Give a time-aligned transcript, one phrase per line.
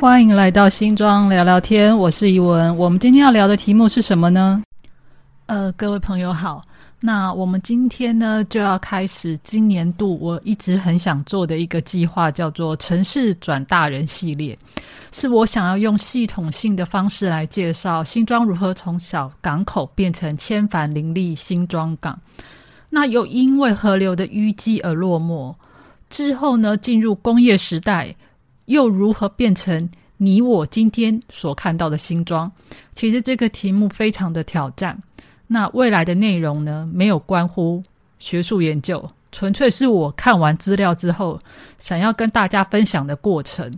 [0.00, 2.74] 欢迎来到新庄聊聊天，我是怡文。
[2.76, 4.62] 我们今天要聊的题目是什么呢？
[5.46, 6.62] 呃，各位朋友好，
[7.00, 14.56] 那我们今天呢就要开始今年度我一直很想做的一个计划，叫做“城市转大人”系列，
[15.10, 22.16] 是我想要用系统性的方式来介绍新庄如何从小港口变成千帆林立新庄港。
[22.88, 25.52] 那又因为河流的淤积而落寞，
[26.08, 28.14] 之后呢进入工业时代。
[28.68, 32.50] 又如何变成你我今天所看到的新装？
[32.94, 34.96] 其实这个题目非常的挑战。
[35.46, 37.82] 那未来的内容呢，没有关乎
[38.18, 41.40] 学术研究，纯粹是我看完资料之后
[41.78, 43.72] 想要跟大家分享的过程。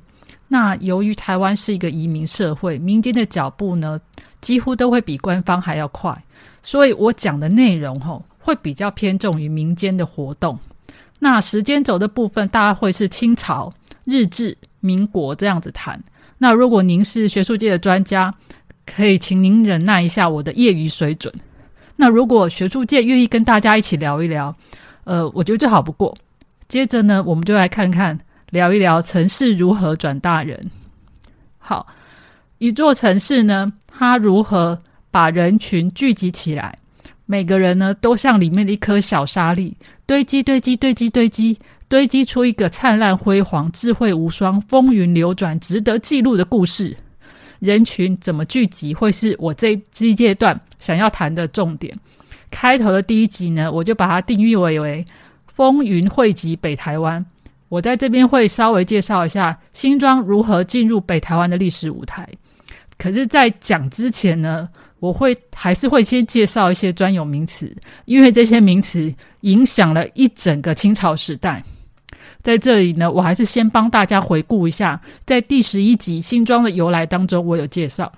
[0.48, 3.96] 那由于台湾是一个移民社会，民间的脚步呢
[4.40, 6.20] 几乎都会比官方还要快，
[6.62, 10.58] 所以我讲的内容吼会比较偏重于民间的活动。
[11.20, 13.72] 那时间轴的部分，大概会是清朝、
[14.04, 14.56] 日治。
[14.80, 16.02] 民国这样子谈，
[16.38, 18.34] 那如果您是学术界的专家，
[18.84, 21.32] 可以请您忍耐一下我的业余水准。
[21.96, 24.54] 那如果学术界愿意跟大家一起聊一聊，
[25.04, 26.16] 呃，我觉得最好不过。
[26.66, 28.18] 接着呢，我们就来看看
[28.50, 30.58] 聊一聊城市如何转大人。
[31.58, 31.86] 好，
[32.58, 34.78] 一座城市呢，它如何
[35.10, 36.78] 把人群聚集起来？
[37.26, 41.58] 每个人呢，都像里面的一颗小沙粒，堆积、堆积、堆积、堆积。
[41.90, 46.96] 堆积出一个灿烂辉煌、智慧无双、风云流转、值得记录的故事。
[47.58, 51.92] 人群怎么聚集，会是我这一阶段想要谈的重点。
[52.48, 55.04] 开头的第一集呢，我就把它定义为为
[55.52, 57.26] 风云汇集北台湾。
[57.68, 62.28] 我在这边会稍微介绍一下新庄如何进入北台湾的历史舞台。
[62.98, 64.68] 可是，在讲之前呢，
[65.00, 71.64] 我会还是会先介绍一些专有名词，因为这些名词影响了一整个清朝时代。
[72.42, 78.12] 在这里呢，我还是先帮大家回顾一下，在第十一集新庄的由来当中，我有介绍。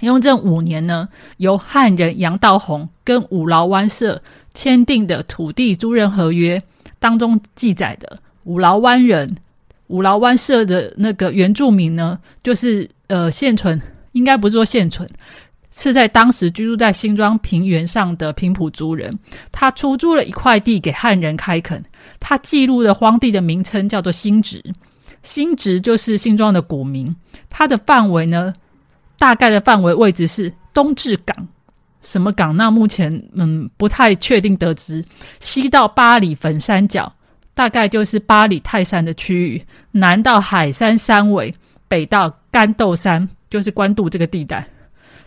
[0.00, 4.20] 雍正五年呢，由汉人杨道洪跟五劳湾社
[4.52, 6.60] 签订的土地租任合约
[6.98, 9.36] 当中记载的，五劳湾人、
[9.86, 13.80] 五劳湾社的那个原住民呢，就是呃现存，
[14.12, 15.08] 应该不是说现存。
[15.76, 19.18] 是在当时居住在新庄平原上的平埔族人，
[19.50, 21.84] 他出租了一块地给汉人开垦。
[22.20, 24.62] 他记录的荒地的名称叫做新直，
[25.24, 27.14] 新直就是新庄的古名。
[27.50, 28.54] 它的范围呢，
[29.18, 31.36] 大概的范围位置是东至港，
[32.02, 32.54] 什么港？
[32.54, 35.04] 那目前嗯不太确定得知。
[35.40, 37.12] 西到八里粉山脚，
[37.52, 39.60] 大概就是八里泰山的区域；
[39.90, 41.52] 南到海山山尾，
[41.88, 44.64] 北到干豆山，就是关渡这个地带。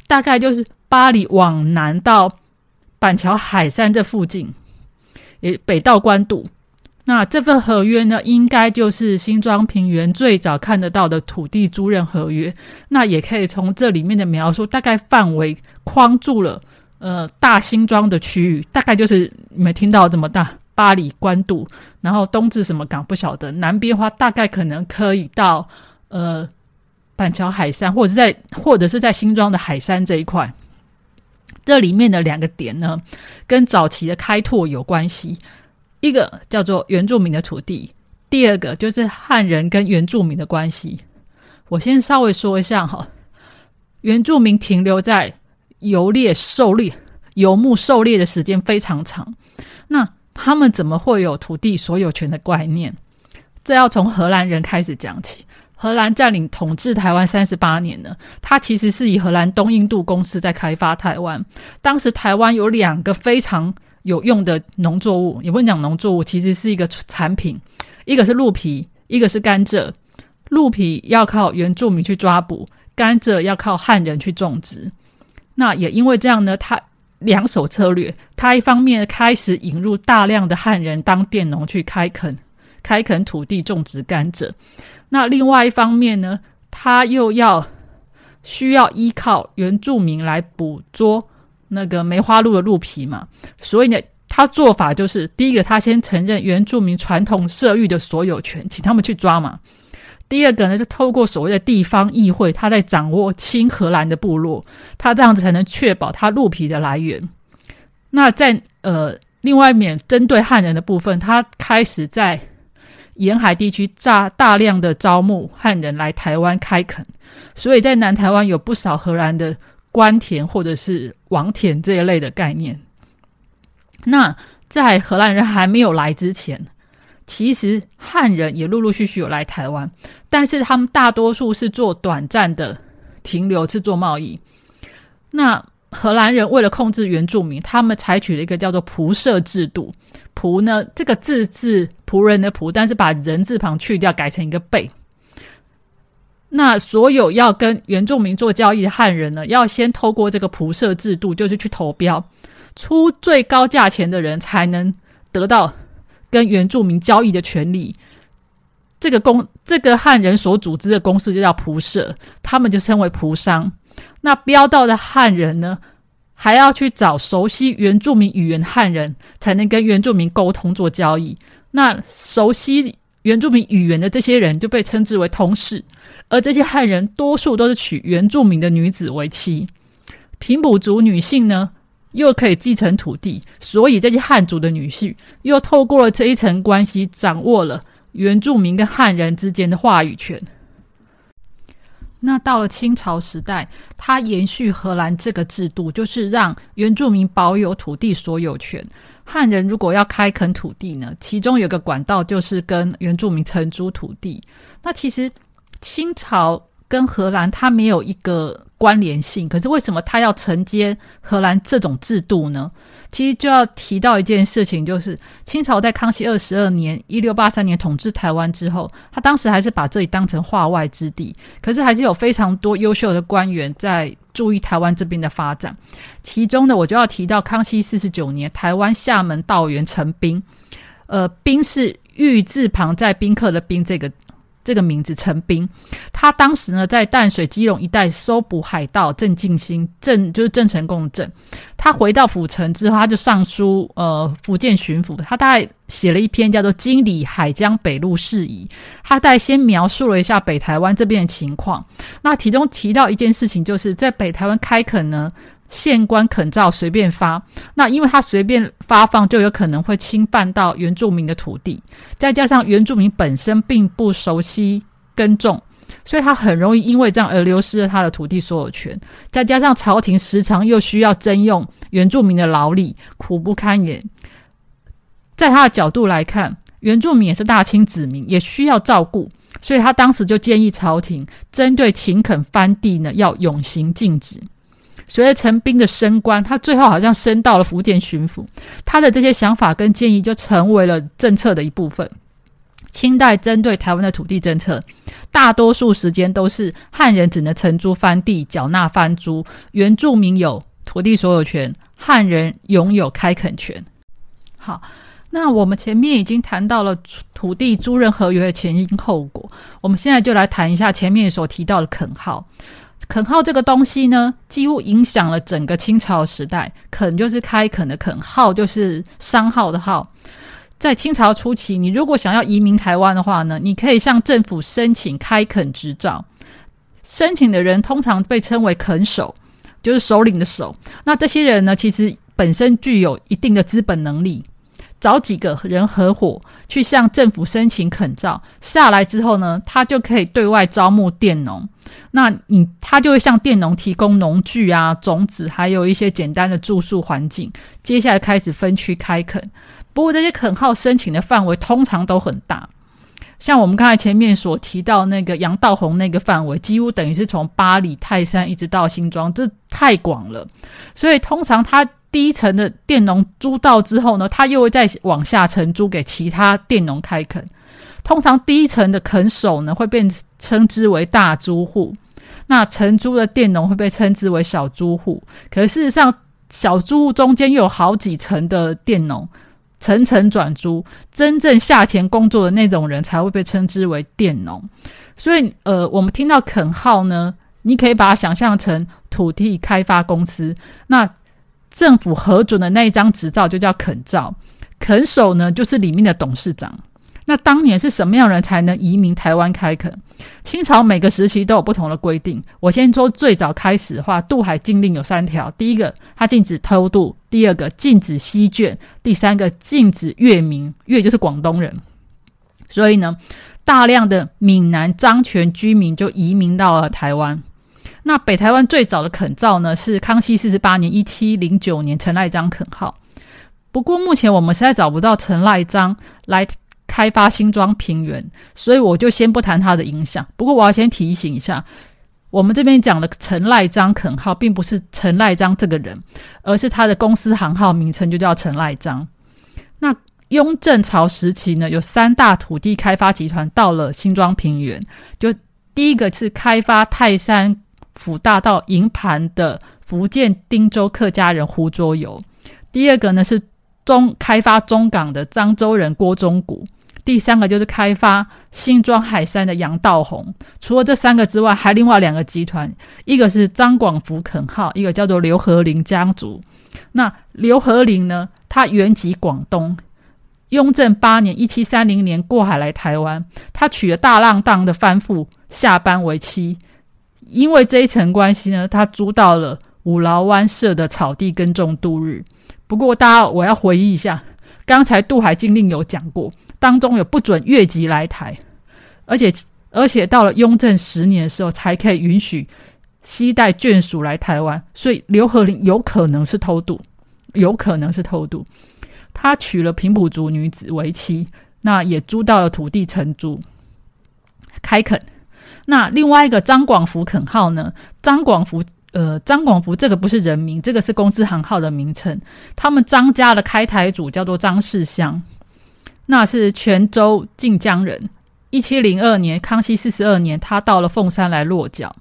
[0.08, 2.32] 大概就是巴黎往南到
[2.98, 4.54] 板桥海山这附近，
[5.42, 6.50] 也北到关渡。
[7.04, 12.54] 那这份合约呢，应该就是新庄平原最早看得到的土地租赁合约。
[12.90, 16.62] 那也可以从这里面的描述，大概范围框住了
[17.00, 21.68] 呃大新庄的区域，大概就是你们听到这么大，巴黎官渡，
[22.02, 25.68] 然后东至什么港不晓得，南边的话大概可能可以到
[26.08, 26.48] 呃。
[27.18, 30.54] 板桥海山，或者是在或者是在新庄的海山这一块，
[31.66, 33.02] 这里面的两个点呢，
[33.46, 35.38] 跟早期的开拓有关系。
[36.00, 37.92] 一个叫做原住民的土地，
[38.30, 41.00] 第二个就是汉人跟原住民的关系。
[41.70, 43.08] 我先稍微说一下哈，
[44.02, 45.34] 原住民停留在
[45.80, 46.94] 游猎、狩猎、
[47.34, 49.34] 游牧、狩猎的时间非常长，
[49.88, 52.94] 那他们怎么会有土地所有权的概念？
[53.64, 55.44] 这要从荷兰人开始讲起。
[55.80, 61.44] 荷兰占领统治台湾三十八年呢，它其实是以荷兰东印度公司在开发台湾。
[61.82, 63.72] 当时台湾有两个非常
[64.02, 67.60] 有用的农作物，也不能讲农作物，其实是一个产品，
[68.06, 69.92] 一个是鹿皮，一个是甘蔗。
[70.50, 74.92] 鹿皮要靠原住民去抓捕，甘蔗要靠汉人去种植。
[75.54, 76.80] 那也因为这样呢，他
[77.20, 82.36] 两手策略，他一方面开始引入大量的汉人当佃农去开垦，
[82.84, 84.50] 开垦土地种植甘蔗。
[85.10, 86.38] 那另外一方面呢，
[86.70, 87.66] 他又要
[88.44, 91.26] 需要依靠原住民来捕捉
[91.70, 93.26] 那个梅花鹿的鹿皮嘛，
[93.58, 93.98] 所以呢，
[94.28, 99.58] 他做法就是第一个，他先承认原住民传统社域的所有权，请他们去抓嘛；
[100.28, 104.66] 第二个呢，就透过所谓的地方议会，他在掌握亲荷兰的部落，
[104.98, 107.22] 他这样子才能确保他鹿皮的来源。
[108.10, 112.38] 那在呃，另外一面针对汉人的部分，他开始在。
[113.18, 117.06] 沿海地区大大量的招募汉人来台湾开垦，
[117.56, 119.56] 所以在南台湾有不少荷兰的
[119.92, 122.80] 官田或者是王田这一类的概念。
[124.04, 124.36] 那
[124.70, 126.66] 在荷兰人还没有来之前，
[127.26, 129.90] 其实汉人也陆陆续续有来台湾，
[130.30, 132.80] 但是他们大多数是做短暂的
[133.24, 134.40] 停留，是做贸易。
[135.32, 139.94] 那荷兰人为了控制原住民，他们采取了一个叫做仆射制度。
[140.36, 144.90] 仆呢，这个字是仆人的仆，但是把人字旁去掉，改成一个贝。
[146.50, 152.24] 那所有要跟原住民做交易的汉人呢，要先透过这个仆射制度，就是去投标，
[152.76, 154.94] 出最高价钱的人才能
[155.32, 155.74] 得到
[156.30, 157.94] 跟原住民交易的权利。
[159.00, 163.72] 这个公这个汉人所组织的公司就叫仆社，他们就称为仆商。
[164.22, 165.78] 那标到的汉人呢，
[166.34, 171.38] 还要去找熟悉原住民语言的汉人，才能跟原住民沟通做交易。
[171.72, 175.84] 那熟悉原住民语言的这些人就被称之为通事，
[176.30, 179.68] 而这些汉人多数都是娶原住民的女子为妻。
[180.40, 181.70] 平埔族女性呢，
[182.12, 187.84] 又可以继承土地，所以这些汉族的女婿又透过了这一层关系，掌握了
[188.14, 190.40] 原住民跟汉人之间的话语权。
[192.28, 193.66] 那到了清朝时代，
[193.96, 198.86] 它延续荷兰这个制度，就是让原住民保有土地所有权。
[199.24, 204.42] 汉人如果要开垦土地呢，其中有个管道就是跟原住民承租土地。
[204.84, 205.32] 那其实
[205.80, 208.62] 清朝跟荷兰它没有一个。
[208.80, 212.72] 关联性，可是为什么他要承接荷兰这种制度呢？
[213.12, 225.76] 其实就要提到一件事情，就是清朝在康熙二十二年（一六八三年）统治台湾之后，他当时还是把这里当成化外之地，可是还是有非常多优秀的官员在注意台湾这边的发展。
[226.22, 230.42] 其中呢，我就要提到康熙四十九年，台湾厦门道员陈斌，
[231.08, 234.12] 呃，斌是玉字旁在宾客的宾这个。
[234.68, 235.66] 这个名字陈斌，
[236.12, 241.26] 他当时呢在淡水、基隆一带搜捕海盗郑进兴，郑就是郑成功郑。
[241.78, 248.68] 他回到府城之后，他就上书呃福建巡抚，他大概写了一篇叫做《经理海江北路事宜》，
[249.06, 251.86] 他大概先描述了一下北台湾这边的情况。
[252.22, 255.32] 那其中提到一件事情，就是在北台湾开垦呢。
[255.70, 257.42] 县官肯造随便发，
[257.74, 261.82] 那因为他随便发放，就有可能会侵犯到原住民的土地。
[262.18, 264.82] 再加上原住民本身并不熟悉
[265.16, 265.62] 耕种，
[266.06, 268.98] 所以他很容易因为这样而流失了他的土地所有权。
[269.30, 274.04] 再加上朝廷时常又需要征用原住民的劳力，苦不堪言。
[275.36, 279.30] 在他的角度来看，原住民也是大清子民，也需要照顾，
[279.62, 284.42] 所以他当时就建议朝廷针对勤垦翻地呢，要永行禁止。
[285.08, 288.46] 随着陈斌的升官，他最后好像升到了福建巡抚。
[288.86, 292.10] 他的这些想法跟建议就成为了政策的一部分。
[292.92, 294.82] 清代针对台湾的土地政策，
[295.32, 303.84] 大多数时间都是汉人只能承租番地，缴纳番租；原住民有土地所有权，汉人拥有开垦权。
[304.58, 304.82] 好，
[305.30, 306.96] 那我们前面已经谈到了
[307.36, 309.48] 土地租赁合约的前因后果，
[309.82, 312.44] 我们现在就来谈一下前面所提到的垦号。
[313.08, 316.72] 垦号这个东西呢，几乎影响了整个清朝时代。
[316.92, 320.06] 垦就是开垦的垦，号就是商号的号。
[320.78, 326.24] 在清朝初期，你如果想要移民台湾的话呢，你可以向政府申请开垦执照。
[327.04, 329.34] 申请的人通常被称为垦首，
[329.82, 330.76] 就是首领的首。
[331.06, 334.44] 那这些人呢，其实本身具有一定的资本能力。
[335.00, 341.70] 找几个人合伙去向政府申请垦照，下来之后呢，他就可以对外招募佃农。
[342.12, 347.52] 那你他就会向佃农提供农具啊、种子，还有一些简单的住宿环境。
[347.84, 349.42] 接下来开始分区开垦。
[349.94, 352.70] 不过这些垦号申请的范围通常都很大，
[353.40, 360.48] 像我们刚才前面所提到那个杨道宏那个范围，几乎等于是从巴黎、泰山一直到新庄，这太广了。
[360.96, 361.88] 所以通常他。
[362.10, 367.46] 第一层的佃农租到之后呢，他又会再往下承租给其他佃农开垦。
[368.02, 370.02] 通常第一层的垦手呢，会被
[370.40, 371.94] 称之为大租户；
[372.48, 375.22] 那承租的佃农会被称之为小租户。
[375.50, 376.14] 可事实上，
[376.50, 379.28] 小租户中间又有好几层的佃农，
[379.80, 384.64] 层层转租，真正下田工作的那种人才会被称之为佃农。
[385.16, 390.56] 所以，呃，我们听到垦号呢，你可以把它想象成土地开发公司。
[390.88, 391.10] 那
[391.70, 394.34] 政府核准的那一张执照就叫垦照，
[394.80, 396.80] 垦手呢就是里面的董事长。
[397.30, 399.94] 那当年是什么样人才能移民台湾开垦？
[400.46, 402.42] 清朝每个时期都有不同的规定。
[402.62, 411.76] 我先说最早开始的话，渡海禁令有三条：第一个，它禁止偷渡；第二个，禁止西卷；第三个，禁止粤民，粤就是广东人。
[412.70, 413.18] 所以呢，
[413.66, 417.44] 大量的闽南漳泉居民就移民到了台湾。
[418.04, 422.98] 那北台湾最早的垦造呢，是康熙四十八年（一七零九年）陈赖章垦号。
[423.74, 426.48] 不过目前我们实在找不到陈赖章来
[426.88, 428.26] 开发新庄平原，
[428.56, 430.26] 所以我就先不谈它的影响。
[430.36, 431.64] 不过我要先提醒一下，
[432.30, 435.98] 我们这边讲的陈赖章垦号，并不是陈赖章这个人，
[436.42, 439.08] 而是他的公司行号名称就叫陈赖章。
[439.80, 439.96] 那
[440.30, 444.82] 雍正朝时期呢，有三大土地开发集团到了新庄平原，
[445.20, 445.34] 就
[445.76, 447.56] 第一个是开发泰山
[447.96, 452.22] 府大道营盘的福建汀州客家人胡卓友，
[452.72, 453.42] 第二个呢是
[453.86, 456.68] 中开发中港的漳州人郭忠谷。
[457.08, 460.36] 第三个就是开发新庄海山的杨道宏。
[460.60, 462.70] 除了这三个之外，还另外两个集团，
[463.06, 466.42] 一个是张广福垦号，一个叫做刘和林家族。
[466.92, 469.78] 那刘和林呢，他原籍广东，
[470.50, 473.24] 雍正八年（一七三零年）过海来台湾，
[473.54, 476.58] 他娶了大浪荡的番妇下班为妻。
[477.22, 482.26] 因为这一层关系呢，他租到了五劳湾社的草地耕种度日。
[482.68, 484.22] 不过，大家我要回忆一下，
[484.66, 486.30] 刚才渡海禁令有讲过。
[486.60, 488.38] 当中有不准越籍来台，
[489.06, 489.32] 而且
[489.72, 492.48] 而且到了雍正十年的时候，才可以允许
[493.04, 494.62] 西带眷属来台湾。
[494.74, 496.82] 所以刘和林有可能是偷渡，
[497.34, 498.46] 有可能是偷渡。
[499.14, 501.28] 他娶了平埔族女子为妻，
[501.62, 503.40] 那也租到了土地承租
[504.62, 505.02] 开垦。
[505.66, 507.74] 那另外一个张广福垦号呢？
[508.02, 512.20] 张广福，呃，张广福这个不是人名，这个是公司行号的名称。
[512.56, 515.22] 他们张家的开台主叫做张世香。
[516.08, 518.10] 那是泉州晋江人，
[518.50, 521.96] 一七零二年，康熙四十二年，他到了凤山来落脚。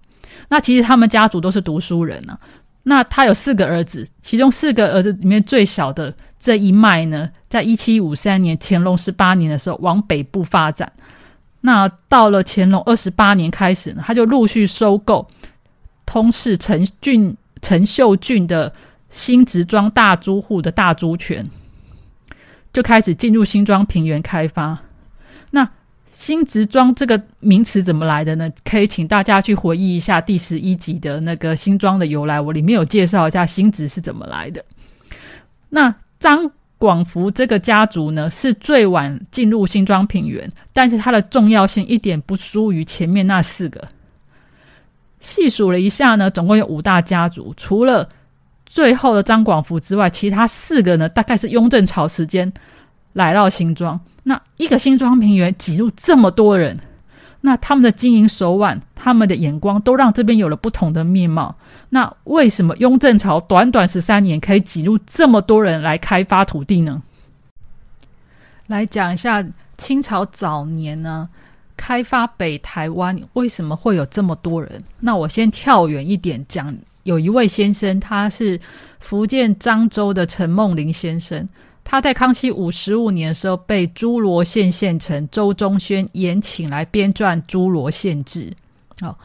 [0.48, 2.38] 那其实他们家族都是读书人啊。
[2.84, 10.90] 那他有四个儿子，其中四个儿子里面最小的这一脉呢，在一七五三年乾隆十八年的时候往北部发展。
[11.62, 15.26] 那到了乾隆二十八年开始呢，他就陆续收购
[16.04, 18.72] 通市陈俊陈秀俊的
[19.10, 21.44] 新植庄大租户的大租权。
[22.76, 24.78] 就开始进入新庄平原开发。
[25.48, 25.66] 那
[26.12, 28.52] 新植庄这个名词怎么来的呢？
[28.66, 34.62] 可以请大家去回忆一下第十一集的那个新庄的由来，我里面有介绍一下新植是怎么来的。
[35.70, 43.82] 那张广福这个家族呢，是最晚进入新庄平原，但是它的重要性一点不输于前面那四个。
[45.20, 48.06] 细数了一下呢，总共有五大家族，除了。
[48.66, 52.52] 最后的张广福之外，其他四个呢，大概是雍正朝时间
[53.12, 53.98] 来到新庄。
[54.24, 56.76] 那一个新庄平原挤入这么多人，
[57.42, 61.54] 那他们的经营手腕、他们的眼光，都让这边有了不同的面貌。
[61.90, 67.02] 那为什么雍正朝短短十三年可以挤入这么多人来开发土地呢？
[68.66, 69.46] 来讲一下
[69.78, 71.28] 清朝早年呢，
[71.76, 74.82] 开发北台湾为什么会有这么多人？
[74.98, 76.76] 那我先跳远一点讲。
[77.06, 78.60] 有一位先生，他是
[79.00, 81.48] 福建漳州的陈梦林先生。
[81.82, 88.52] 他在康熙五十五年的时候，被诸罗县县城周忠宣延请来编撰《诸罗县志》。
[89.06, 89.16] 哦，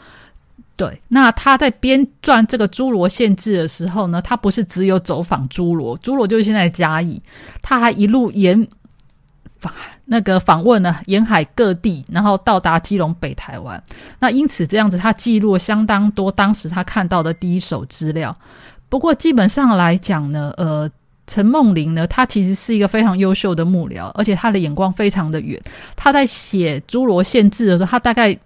[0.75, 7.21] 对，那他在编撰这个《诸罗县志》的时候呢，他不是只有走访诸罗，诸罗就是现在嘉义，
[7.61, 8.67] 他还一路沿。
[10.11, 13.81] 那个访问呢，沿海各地，然后到达基隆北台湾。
[14.19, 18.35] 那因此这样子，他记录了相当多当时他看到的第一手资料。
[18.89, 20.91] 不过基本上来讲呢，呃，
[21.27, 25.57] 陈梦玲呢，她其实是一个非常优秀的幕僚，而且她的眼光非常的远。
[25.95, 28.37] 她在写《侏罗县志》的时候，她大概。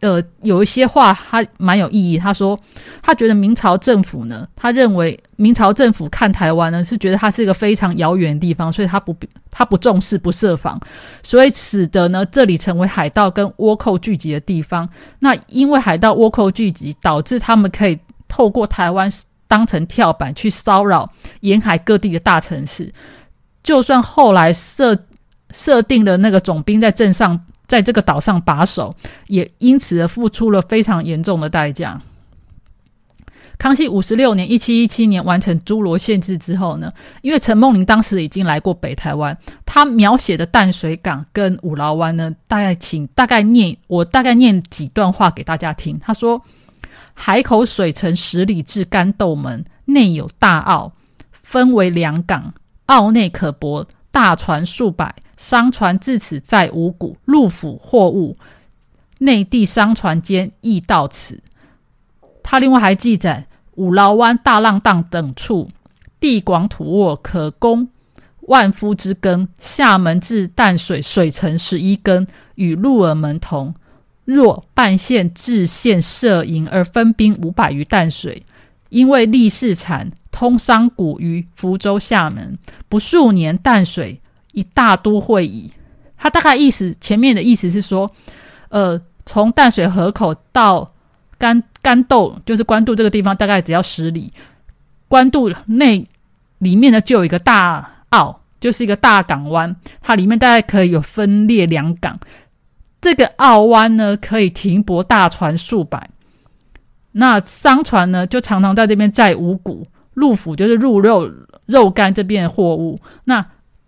[0.00, 2.18] 呃，有一些话他蛮有意义。
[2.18, 2.58] 他说，
[3.00, 9.16] 他觉得明朝政府呢，他认为明朝政府看台湾呢，是觉得它是一个非常遥远的地方，所以他不
[9.50, 10.78] 他不重视不设防，
[11.22, 14.88] 所以使得呢这里成为海盗跟倭寇聚集的地方。
[15.20, 17.98] 那因为海盗倭寇聚集，导致他们可以
[18.28, 19.10] 透过台湾
[19.48, 21.08] 当成跳板去骚扰
[21.40, 22.92] 沿海各地的大城市。
[23.62, 24.98] 就算后来设
[25.50, 27.46] 设定了那个总兵在镇上。
[27.74, 28.94] 在这个岛上把守，
[29.26, 32.00] 也因此而付出了非常严重的代价。
[33.58, 36.88] 康熙五十六年（一七一七年）完成《诸罗县志》之后呢，
[37.22, 45.98] 因为陈梦玲当时已经来过北台湾，他描写的淡水港跟五劳湾呢，大概请大概念我大概念几段话给大家听。
[45.98, 46.40] 他说
[47.12, 50.92] ：“海口水城十里至干豆门，内有大澳，
[51.32, 52.54] 分为两港，
[52.86, 58.36] 澳内可泊大船数百。”商船至此在五谷，陆府货物，
[59.18, 61.42] 内地商船间亦到此。
[62.42, 65.68] 他另外还记载五劳湾、大浪荡等处，
[66.20, 67.88] 地广土沃，可供
[68.42, 69.48] 万夫之耕。
[69.58, 72.26] 厦门至淡水水城十一更，
[72.56, 73.74] 与鹿耳门同。
[74.24, 78.44] 若半县至县设营而分兵五百余淡水，
[78.88, 84.20] 因为利市产通商谷于福州、厦门，不数年淡水。
[84.54, 85.70] 一大都会以。
[86.16, 88.10] 它大概意思前面的意思是说，
[88.70, 90.90] 呃，从淡水河口到
[91.36, 94.32] 干干豆，就是关渡这个地方，大概只要十里。
[95.06, 96.06] 关渡内
[96.58, 102.18] 里面呢，就有一个大澳，就是一个大港湾，它里面大概可以有分裂两港。
[103.02, 106.08] 这个澳湾呢，可以停泊大船数百，
[107.12, 111.30] 那商船呢，就常常在这边载五谷、入府，就是入肉、
[111.66, 112.98] 肉干这边的货物。
[113.24, 113.44] 那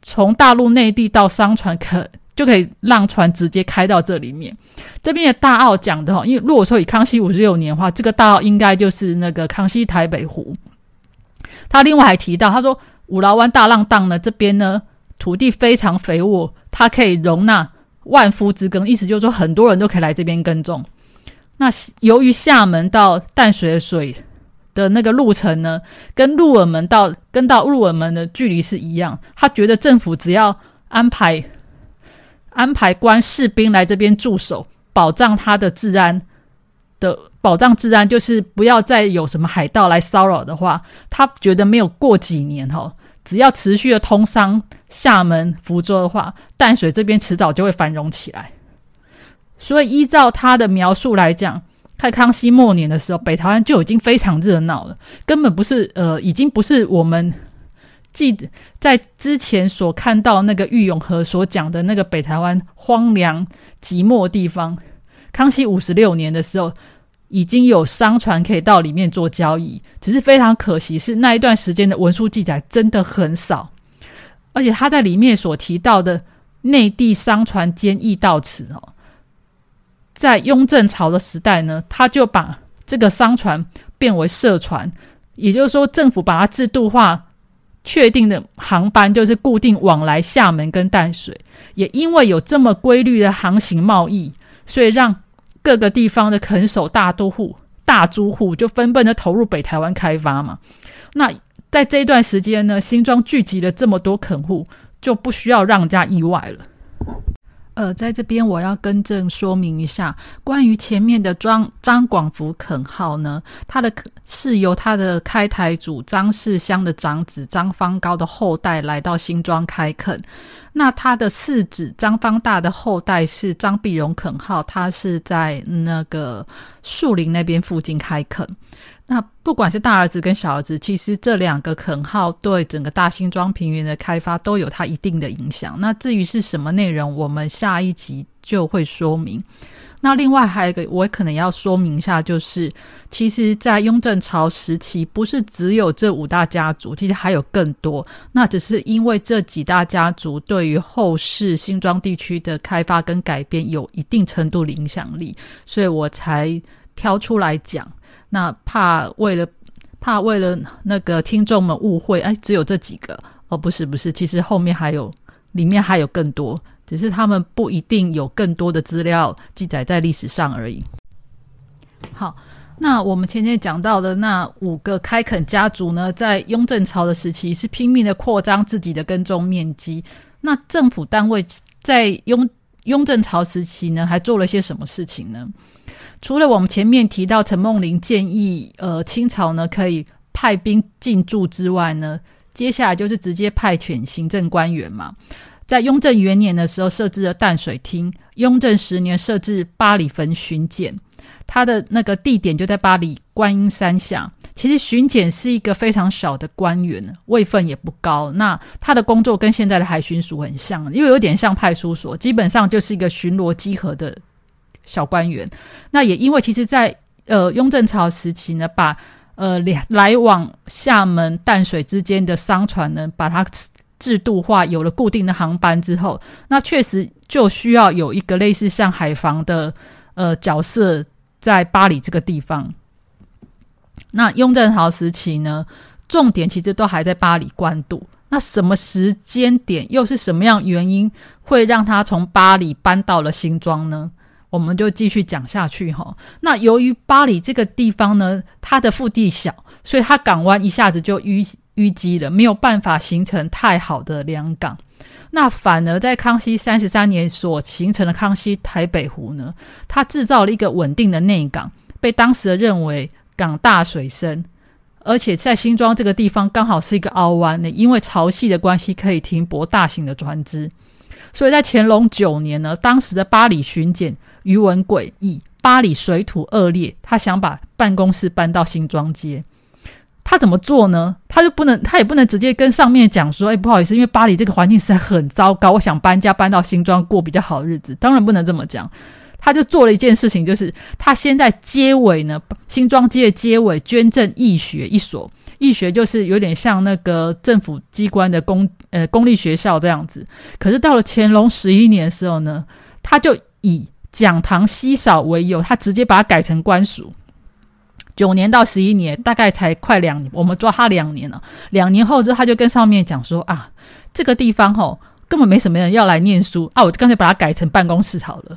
[0.08, 4.56] 从大陆内地到商船，可就可以让船直接开到这里面。
[5.02, 10.54] 这边的大澳讲的哈，因为如果说以康熙五十六年的话，这个大澳应该就是那个康熙台北湖。
[11.68, 14.80] 他另外还提到，他说五劳湾大浪荡呢，这边呢
[15.18, 17.68] 土地非常肥沃，它可以容纳
[18.04, 20.84] 万夫之耕，意思就是说很多人都可以来这边耕种。
[21.56, 24.14] 那由于厦门到淡水的水
[24.76, 25.80] 的那个路程呢，
[26.14, 30.56] 跟鹿耳门到跟到鹿耳门的距离是一样，他觉得政府只要
[30.86, 31.42] 安排
[32.50, 36.22] 安排官士兵来这边驻守，保障他的治安。
[36.98, 40.80] 的保障治安，就是不要再有什么海盗来骚扰的话，
[41.10, 42.90] 他觉得没有过几年哈，
[43.22, 48.50] 只要持续的通商厦门、福州的话，淡水这边迟早就会繁荣起来。
[49.58, 51.60] 所以依照他的描述来讲，
[51.98, 57.32] 在康熙末年的时候，北台湾就已经非常热闹了，根本不是呃，已经不是我们
[58.12, 58.36] 记
[58.78, 63.46] 在之前所看到那个玉永河所讲的那个北台湾荒凉
[63.82, 64.76] 寂寞地方。
[65.32, 66.72] 康熙五十六年的时候，
[67.28, 73.70] 已经有商船可以到里面做交易，只是非常可惜是那一段时间的文书记载真的很少，
[74.52, 76.22] 而且他在里面所提到的
[76.62, 78.92] 内地商船兼易到此哦，
[80.16, 83.62] 在雍正朝的时代呢，他就把这个商船
[83.98, 84.90] 变为社船，
[85.34, 87.26] 也就是说政府把它制度化，
[87.84, 91.38] 确定的航班就是固定往来厦门跟淡水，
[91.74, 94.32] 也因为有这么规律的航行贸易，
[94.64, 95.14] 所以让
[95.62, 100.58] 各个地方的垦守大都户、大租户就纷纷的投入北台湾开发嘛。
[101.12, 101.30] 那
[101.70, 104.66] 在这一段时间呢，新庄聚集了这么多垦户，
[105.02, 107.35] 就不需要让人家意外了。
[107.76, 113.92] 呃，在这边我要更正说明一下，关于前面的张张广福垦号呢，他的
[114.24, 120.18] 是由他的开台主张世香的长子张方高的后代来到新庄开垦。
[120.72, 126.46] 那他的次子张方大的后代是张碧荣垦号，他是在那个
[126.82, 128.46] 树林那边附近开垦。
[129.06, 135.76] 那不管是大儿子跟小儿子，其实这两个垦号对整个大新庄平原的开发都有它一定的影响。
[135.78, 139.42] 那至于是什么内容，我们下一集就会说明。
[140.00, 142.70] 那另外还有一个，我可能要说明一下，就是
[143.10, 148.06] 其实，在雍正朝时期，不是只有这五大家族，其实还有更多。
[148.32, 155.34] 那只是因为这几大家族对于后世新庄地区的开发跟改变有一定程度的影响力，
[155.64, 156.60] 所以我才
[156.94, 157.90] 挑出来讲。
[158.28, 159.46] 那怕为了
[160.00, 165.10] 怕为了那个听众们误会，哎，只有这几个哦，不是不是，其实后面还有，
[165.52, 170.82] 里面还有更多，只是他们不一定有更多的资料记载在历史上而已。
[172.12, 172.36] 好，
[172.78, 180.04] 那我们前面讲到的那五个开垦家族呢，在雍正朝的时期是拼命的扩张自己的耕种面积。
[180.40, 181.44] 那政府单位
[181.82, 182.48] 在雍
[182.84, 185.48] 雍正朝时期呢，还做了些什么事情呢？
[186.20, 192.18] 除了我们前面提到陈梦麟建议，呃，清朝呢可以派兵进驻之外呢，
[192.52, 195.14] 接下来就是直接派遣行政官员嘛。
[195.66, 200.96] 在雍正元年的时候设置了淡水厅，雍正十年设置八里坟巡检，
[201.44, 204.32] 他的那个地点就在巴黎观音山下。
[204.54, 208.32] 其实巡检是一个非常小的官员，位分也不高。
[208.32, 214.16] 那他的工作跟现在的海巡署很像，又有点像派出所，基本上就是一个巡逻稽核的。
[214.86, 215.46] 小官员，
[215.90, 216.96] 那也因为其实，在
[217.26, 218.96] 呃雍正朝时期呢，把
[219.34, 223.44] 呃两来往厦门淡水之间的商船呢，把它
[223.98, 226.18] 制度化，有了固定的航班之后，
[226.48, 229.74] 那确实就需要有一个类似像海防的
[230.14, 231.04] 呃角色
[231.40, 232.72] 在巴黎这个地方。
[234.12, 235.66] 那雍正朝时期呢，
[236.06, 238.06] 重点其实都还在巴黎官渡。
[238.28, 241.10] 那什么时间点，又是什么样原因，
[241.42, 244.10] 会让他从巴黎搬到了新庄呢？
[244.50, 246.16] 我们就继续讲下去哈。
[246.40, 249.54] 那由于巴黎这个地方呢，它的腹地小，
[249.84, 254.76] 所以它港湾一下子就淤淤积了，没有办法形成太好的良港。
[255.30, 259.52] 那反而在康熙三十三年所形成的康熙台北湖呢，
[259.86, 264.42] 它制造了一个稳定的内港，被当时的认为港大水深，
[265.00, 270.70] 而且在新庄这个地方刚好是一个凹湾呢，因为潮汐的关系可以停泊大型的船只。
[271.32, 279.42] 所以在乾隆九年呢，当时的巴黎巡检于文贵以巴黎水土恶劣，他想把办公室搬到新庄街。
[280.22, 281.16] 他怎么做呢？
[281.28, 288.88] 他就不能，他也不能直接跟上面讲说：“哎，不好意思，因为巴黎这个环境实在很糟糕，我想搬家搬到新庄过比较好日子。”当然不能这么讲。
[289.38, 300.26] 他就做了一件事情，就是他先在街尾呢，新庄街的街尾捐赠义学一所，义学就是有点像那个政府机关的公呃公立学校这样子。
[300.58, 302.64] 可是到了乾隆十一年的时候呢，
[303.02, 303.86] 他就以
[304.24, 307.12] 讲堂稀少为由，他直接把它改成官署。
[308.14, 311.42] 九年到十一年，大概才快两年，我们抓他两年了。
[311.68, 313.70] 两年后之后，他就跟上面讲说啊，
[314.14, 314.98] 这个地方吼
[315.28, 318.56] 根本没什么人要来念书啊，我就干脆把它改成办公室好了。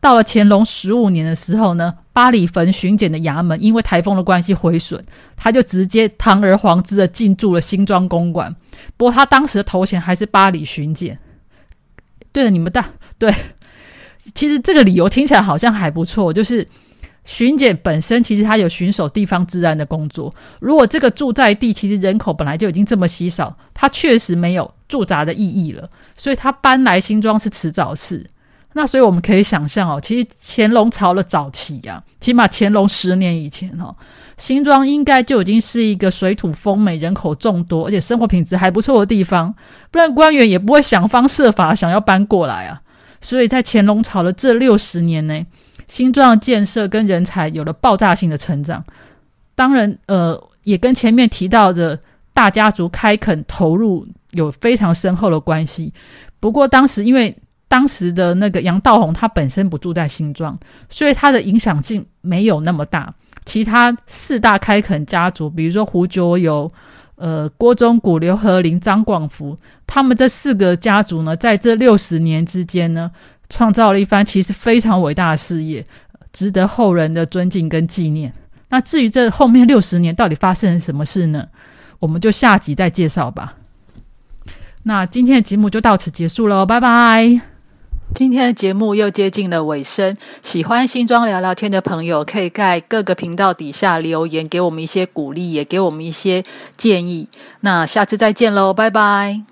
[0.00, 5.00] 到了乾隆十五年的时候呢，八里坟巡检的衙门因为台风的关系毁损，
[5.36, 8.52] 他就直接堂而皇之的进驻了新庄公馆。
[8.96, 11.16] 不过他当时的头衔还是八里巡检。
[12.32, 13.32] 对了，你们大对，
[14.34, 16.66] 其实这个理由听起来好像还不错，就是
[17.24, 20.32] 巡检本身其实他有巡守地方治安的工作。
[20.60, 28.26] 如果这个住在地其实人口本来就已经这么稀少，他确实没有驻扎的意义了，所以他搬来新庄是迟早事。
[28.74, 33.96] 那所以我们可以想象哦，其实乾隆朝的早期啊，起码乾隆十年以前哦，
[34.36, 39.54] 新庄应该就已经是一个水土丰美、人口众多，而且生活品质还不错的地方，
[39.90, 42.82] 不然官员也不会想方设法想要搬过来啊。
[43.26, 45.44] 所以在乾隆朝的这六十年内，
[45.88, 48.84] 新庄的建设跟人才有了爆炸性的成长。
[49.56, 51.98] 当然，呃，也跟前面提到的
[52.32, 55.92] 大家族开垦投入有非常深厚的关系。
[56.38, 57.36] 不过当时因为
[57.66, 60.56] 当时的那个杨道宏，他本身不住在新庄，
[60.88, 63.12] 所以他的影响性没有那么大。
[63.44, 66.72] 其他四大开垦家族，比如说胡九友、
[67.16, 73.10] 呃郭忠谷、刘和林、张广福，他们这四个家族呢，在这六十年之间呢，
[73.48, 75.84] 创造了一番其实非常伟大的事业，
[76.32, 78.32] 值得后人的尊敬跟纪念。
[78.68, 81.46] 那至于这后面六十年到底发生了什么事呢？
[81.98, 83.54] 我们就下集再介绍吧。
[84.82, 87.55] 那今天的节目就到此结束喽，拜拜。
[88.14, 96.42] 今天的节目又接近了尾声，喜欢新庄聊聊天的朋友，可以在各个频道底下留言，给我们一些鼓励，也给我们一些
[96.76, 97.28] 建议。
[97.60, 99.42] 那下次再见喽，拜拜。